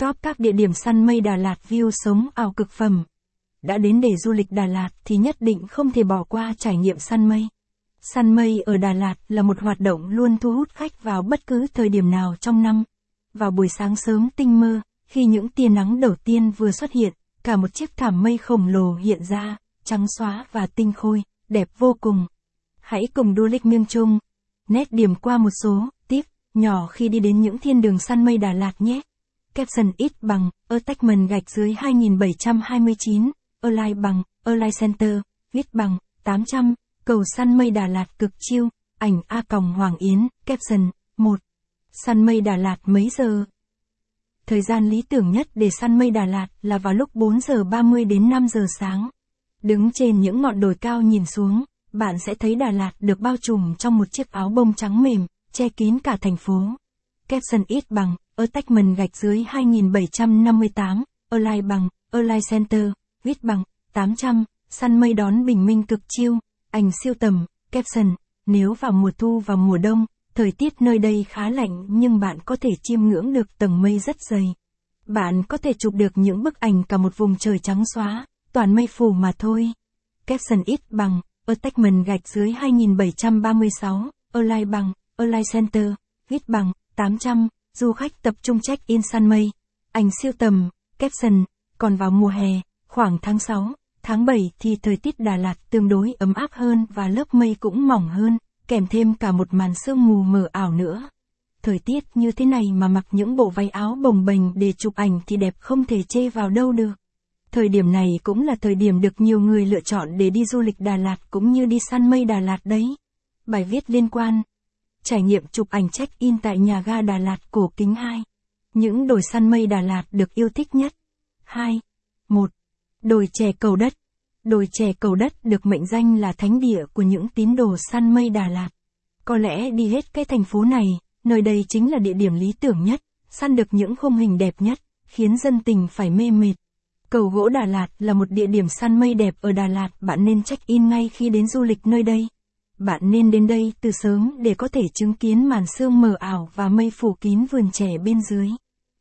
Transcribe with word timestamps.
top 0.00 0.16
các 0.22 0.40
địa 0.40 0.52
điểm 0.52 0.72
săn 0.72 1.06
mây 1.06 1.20
Đà 1.20 1.36
Lạt 1.36 1.56
view 1.68 1.90
sống 1.92 2.28
ảo 2.34 2.52
cực 2.52 2.70
phẩm. 2.70 3.04
Đã 3.62 3.78
đến 3.78 4.00
để 4.00 4.08
du 4.16 4.32
lịch 4.32 4.50
Đà 4.50 4.66
Lạt 4.66 4.88
thì 5.04 5.16
nhất 5.16 5.36
định 5.40 5.66
không 5.66 5.90
thể 5.90 6.02
bỏ 6.02 6.24
qua 6.24 6.54
trải 6.58 6.76
nghiệm 6.76 6.98
săn 6.98 7.28
mây. 7.28 7.48
Săn 8.00 8.34
mây 8.34 8.62
ở 8.66 8.76
Đà 8.76 8.92
Lạt 8.92 9.14
là 9.28 9.42
một 9.42 9.60
hoạt 9.60 9.80
động 9.80 10.08
luôn 10.08 10.38
thu 10.38 10.52
hút 10.52 10.68
khách 10.74 11.02
vào 11.02 11.22
bất 11.22 11.46
cứ 11.46 11.66
thời 11.74 11.88
điểm 11.88 12.10
nào 12.10 12.34
trong 12.40 12.62
năm. 12.62 12.84
Vào 13.34 13.50
buổi 13.50 13.68
sáng 13.68 13.96
sớm 13.96 14.28
tinh 14.36 14.60
mơ, 14.60 14.80
khi 15.06 15.24
những 15.24 15.48
tia 15.48 15.68
nắng 15.68 16.00
đầu 16.00 16.14
tiên 16.24 16.50
vừa 16.50 16.70
xuất 16.70 16.92
hiện, 16.92 17.12
cả 17.42 17.56
một 17.56 17.74
chiếc 17.74 17.96
thảm 17.96 18.22
mây 18.22 18.38
khổng 18.38 18.68
lồ 18.68 18.94
hiện 18.94 19.24
ra, 19.24 19.56
trắng 19.84 20.06
xóa 20.18 20.46
và 20.52 20.66
tinh 20.66 20.92
khôi, 20.92 21.22
đẹp 21.48 21.68
vô 21.78 21.96
cùng. 22.00 22.26
Hãy 22.80 23.02
cùng 23.14 23.34
du 23.36 23.46
lịch 23.46 23.66
miêng 23.66 23.84
chung, 23.84 24.18
nét 24.68 24.92
điểm 24.92 25.14
qua 25.14 25.38
một 25.38 25.50
số 25.62 25.88
tip 26.08 26.24
nhỏ 26.54 26.86
khi 26.86 27.08
đi 27.08 27.20
đến 27.20 27.40
những 27.40 27.58
thiên 27.58 27.80
đường 27.80 27.98
săn 27.98 28.24
mây 28.24 28.38
Đà 28.38 28.52
Lạt 28.52 28.72
nhé 28.78 29.00
caption 29.54 29.92
ít 29.96 30.12
bằng, 30.22 30.50
attachment 30.68 31.28
gạch 31.28 31.50
dưới 31.50 31.74
2729, 31.78 33.30
align 33.60 34.02
bằng, 34.02 34.22
align 34.44 34.70
center, 34.80 35.20
viết 35.52 35.74
bằng, 35.74 35.98
800, 36.24 36.74
cầu 37.04 37.22
săn 37.36 37.56
mây 37.56 37.70
Đà 37.70 37.86
Lạt 37.86 38.18
cực 38.18 38.30
chiêu, 38.38 38.68
ảnh 38.98 39.20
A 39.26 39.42
Còng 39.48 39.72
Hoàng 39.72 39.96
Yến, 39.96 40.28
caption, 40.46 40.90
1. 41.16 41.40
Săn 41.92 42.26
mây 42.26 42.40
Đà 42.40 42.56
Lạt 42.56 42.76
mấy 42.84 43.08
giờ? 43.10 43.44
Thời 44.46 44.62
gian 44.62 44.88
lý 44.88 45.02
tưởng 45.02 45.30
nhất 45.30 45.48
để 45.54 45.70
săn 45.70 45.98
mây 45.98 46.10
Đà 46.10 46.24
Lạt 46.24 46.46
là 46.62 46.78
vào 46.78 46.94
lúc 46.94 47.10
4 47.14 47.40
giờ 47.40 47.64
30 47.64 48.04
đến 48.04 48.30
5 48.30 48.48
giờ 48.48 48.66
sáng. 48.78 49.10
Đứng 49.62 49.90
trên 49.92 50.20
những 50.20 50.42
ngọn 50.42 50.60
đồi 50.60 50.74
cao 50.74 51.02
nhìn 51.02 51.26
xuống, 51.26 51.64
bạn 51.92 52.18
sẽ 52.18 52.34
thấy 52.34 52.54
Đà 52.54 52.70
Lạt 52.70 52.92
được 53.00 53.20
bao 53.20 53.36
trùm 53.42 53.74
trong 53.74 53.98
một 53.98 54.12
chiếc 54.12 54.32
áo 54.32 54.48
bông 54.48 54.74
trắng 54.74 55.02
mềm, 55.02 55.26
che 55.52 55.68
kín 55.68 55.98
cả 55.98 56.16
thành 56.20 56.36
phố. 56.36 56.62
Caption 57.28 57.64
ít 57.68 57.90
bằng, 57.90 58.16
attachment 58.40 58.96
gạch 58.96 59.16
dưới 59.16 59.44
2758, 59.48 61.04
align 61.30 61.68
bằng, 61.68 61.88
align 62.10 62.40
center, 62.50 62.92
viết 63.24 63.44
bằng, 63.44 63.62
800, 63.92 64.44
săn 64.68 65.00
mây 65.00 65.14
đón 65.14 65.44
bình 65.44 65.66
minh 65.66 65.82
cực 65.82 66.00
chiêu, 66.08 66.38
ảnh 66.70 66.90
siêu 67.02 67.14
tầm, 67.14 67.46
caption, 67.72 68.14
nếu 68.46 68.74
vào 68.74 68.92
mùa 68.92 69.10
thu 69.18 69.40
và 69.46 69.56
mùa 69.56 69.78
đông, 69.78 70.06
thời 70.34 70.52
tiết 70.52 70.82
nơi 70.82 70.98
đây 70.98 71.24
khá 71.28 71.50
lạnh 71.50 71.86
nhưng 71.88 72.20
bạn 72.20 72.38
có 72.44 72.56
thể 72.56 72.70
chiêm 72.82 73.02
ngưỡng 73.02 73.32
được 73.32 73.58
tầng 73.58 73.82
mây 73.82 73.98
rất 73.98 74.16
dày. 74.30 74.54
Bạn 75.06 75.42
có 75.48 75.56
thể 75.56 75.72
chụp 75.78 75.94
được 75.94 76.12
những 76.14 76.42
bức 76.42 76.60
ảnh 76.60 76.82
cả 76.82 76.96
một 76.96 77.16
vùng 77.16 77.36
trời 77.36 77.58
trắng 77.58 77.82
xóa, 77.94 78.26
toàn 78.52 78.74
mây 78.74 78.86
phủ 78.86 79.12
mà 79.12 79.32
thôi. 79.38 79.72
Caption 80.26 80.62
ít 80.64 80.80
bằng, 80.90 81.20
attachment 81.46 82.06
gạch 82.06 82.28
dưới 82.28 82.52
2736, 82.52 84.10
align 84.32 84.70
bằng, 84.70 84.92
align 85.16 85.42
center, 85.52 85.92
viết 86.28 86.48
bằng, 86.48 86.72
800, 86.96 87.48
du 87.74 87.92
khách 87.92 88.22
tập 88.22 88.34
trung 88.42 88.60
check 88.60 88.86
in 88.86 89.00
săn 89.02 89.28
mây. 89.28 89.50
Ảnh 89.92 90.10
siêu 90.22 90.32
tầm, 90.38 90.70
caption, 90.98 91.44
còn 91.78 91.96
vào 91.96 92.10
mùa 92.10 92.28
hè, 92.28 92.60
khoảng 92.88 93.18
tháng 93.22 93.38
6, 93.38 93.72
tháng 94.02 94.24
7 94.24 94.50
thì 94.58 94.76
thời 94.82 94.96
tiết 94.96 95.20
Đà 95.20 95.36
Lạt 95.36 95.54
tương 95.70 95.88
đối 95.88 96.14
ấm 96.18 96.34
áp 96.34 96.50
hơn 96.52 96.86
và 96.94 97.08
lớp 97.08 97.34
mây 97.34 97.56
cũng 97.60 97.88
mỏng 97.88 98.08
hơn, 98.08 98.38
kèm 98.68 98.86
thêm 98.86 99.14
cả 99.14 99.32
một 99.32 99.54
màn 99.54 99.74
sương 99.74 100.06
mù 100.06 100.22
mờ 100.22 100.48
ảo 100.52 100.72
nữa. 100.72 101.08
Thời 101.62 101.78
tiết 101.78 102.04
như 102.14 102.32
thế 102.32 102.44
này 102.44 102.72
mà 102.72 102.88
mặc 102.88 103.06
những 103.10 103.36
bộ 103.36 103.50
váy 103.50 103.68
áo 103.68 103.98
bồng 104.02 104.24
bềnh 104.24 104.58
để 104.58 104.72
chụp 104.72 104.94
ảnh 104.94 105.20
thì 105.26 105.36
đẹp 105.36 105.54
không 105.58 105.84
thể 105.84 106.02
chê 106.02 106.28
vào 106.28 106.50
đâu 106.50 106.72
được. 106.72 106.92
Thời 107.52 107.68
điểm 107.68 107.92
này 107.92 108.08
cũng 108.22 108.42
là 108.42 108.54
thời 108.60 108.74
điểm 108.74 109.00
được 109.00 109.20
nhiều 109.20 109.40
người 109.40 109.66
lựa 109.66 109.80
chọn 109.80 110.18
để 110.18 110.30
đi 110.30 110.44
du 110.44 110.60
lịch 110.60 110.80
Đà 110.80 110.96
Lạt 110.96 111.16
cũng 111.30 111.52
như 111.52 111.66
đi 111.66 111.78
săn 111.90 112.10
mây 112.10 112.24
Đà 112.24 112.40
Lạt 112.40 112.58
đấy. 112.64 112.96
Bài 113.46 113.64
viết 113.64 113.90
liên 113.90 114.08
quan 114.08 114.42
Trải 115.10 115.22
nghiệm 115.22 115.46
chụp 115.52 115.70
ảnh 115.70 115.88
check-in 115.88 116.38
tại 116.38 116.58
nhà 116.58 116.82
ga 116.86 117.02
Đà 117.02 117.18
Lạt 117.18 117.50
cổ 117.50 117.72
kính 117.76 117.94
2. 117.94 118.22
Những 118.74 119.06
đồi 119.06 119.20
săn 119.32 119.50
mây 119.50 119.66
Đà 119.66 119.80
Lạt 119.80 120.02
được 120.12 120.34
yêu 120.34 120.48
thích 120.48 120.74
nhất. 120.74 120.94
2. 121.44 121.80
1. 122.28 122.50
Đồi 123.02 123.28
chè 123.32 123.52
cầu 123.52 123.76
đất. 123.76 123.92
Đồi 124.44 124.68
chè 124.72 124.92
cầu 124.92 125.14
đất 125.14 125.44
được 125.44 125.66
mệnh 125.66 125.86
danh 125.86 126.16
là 126.16 126.32
thánh 126.32 126.60
địa 126.60 126.84
của 126.92 127.02
những 127.02 127.28
tín 127.28 127.56
đồ 127.56 127.76
săn 127.90 128.14
mây 128.14 128.30
Đà 128.30 128.48
Lạt. 128.48 128.68
Có 129.24 129.36
lẽ 129.36 129.70
đi 129.70 129.88
hết 129.88 130.12
cái 130.12 130.24
thành 130.24 130.44
phố 130.44 130.64
này, 130.64 130.86
nơi 131.24 131.42
đây 131.42 131.64
chính 131.68 131.90
là 131.92 131.98
địa 131.98 132.14
điểm 132.14 132.34
lý 132.34 132.52
tưởng 132.60 132.84
nhất, 132.84 133.00
săn 133.30 133.56
được 133.56 133.68
những 133.70 133.96
khung 133.96 134.16
hình 134.16 134.38
đẹp 134.38 134.54
nhất, 134.58 134.78
khiến 135.04 135.36
dân 135.36 135.62
tình 135.62 135.86
phải 135.90 136.10
mê 136.10 136.30
mệt. 136.30 136.54
Cầu 137.10 137.28
gỗ 137.28 137.48
Đà 137.48 137.66
Lạt 137.66 137.88
là 137.98 138.12
một 138.12 138.30
địa 138.30 138.46
điểm 138.46 138.68
săn 138.68 139.00
mây 139.00 139.14
đẹp 139.14 139.34
ở 139.40 139.52
Đà 139.52 139.66
Lạt, 139.66 139.88
bạn 140.00 140.24
nên 140.24 140.42
check-in 140.42 140.88
ngay 140.88 141.08
khi 141.08 141.28
đến 141.30 141.46
du 141.46 141.62
lịch 141.62 141.86
nơi 141.86 142.02
đây. 142.02 142.28
Bạn 142.80 143.00
nên 143.02 143.30
đến 143.30 143.46
đây 143.46 143.72
từ 143.80 143.90
sớm 143.90 144.36
để 144.38 144.54
có 144.54 144.68
thể 144.68 144.80
chứng 144.94 145.14
kiến 145.14 145.46
màn 145.46 145.64
sương 145.66 146.00
mờ 146.00 146.14
ảo 146.18 146.48
và 146.54 146.68
mây 146.68 146.90
phủ 146.90 147.16
kín 147.20 147.44
vườn 147.44 147.70
chè 147.70 147.98
bên 148.04 148.20
dưới. 148.30 148.48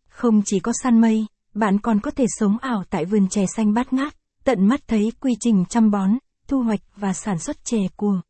Không 0.09 0.41
chỉ 0.45 0.59
có 0.59 0.71
săn 0.83 1.01
mây, 1.01 1.25
bạn 1.53 1.79
còn 1.79 1.99
có 1.99 2.11
thể 2.11 2.25
sống 2.39 2.57
ảo 2.57 2.83
tại 2.89 3.05
vườn 3.05 3.27
chè 3.29 3.45
xanh 3.55 3.73
bát 3.73 3.93
ngát, 3.93 4.13
tận 4.43 4.67
mắt 4.67 4.81
thấy 4.87 5.11
quy 5.19 5.35
trình 5.39 5.65
chăm 5.69 5.91
bón, 5.91 6.17
thu 6.47 6.61
hoạch 6.61 6.79
và 6.95 7.13
sản 7.13 7.39
xuất 7.39 7.65
chè 7.65 7.77
của 7.95 8.21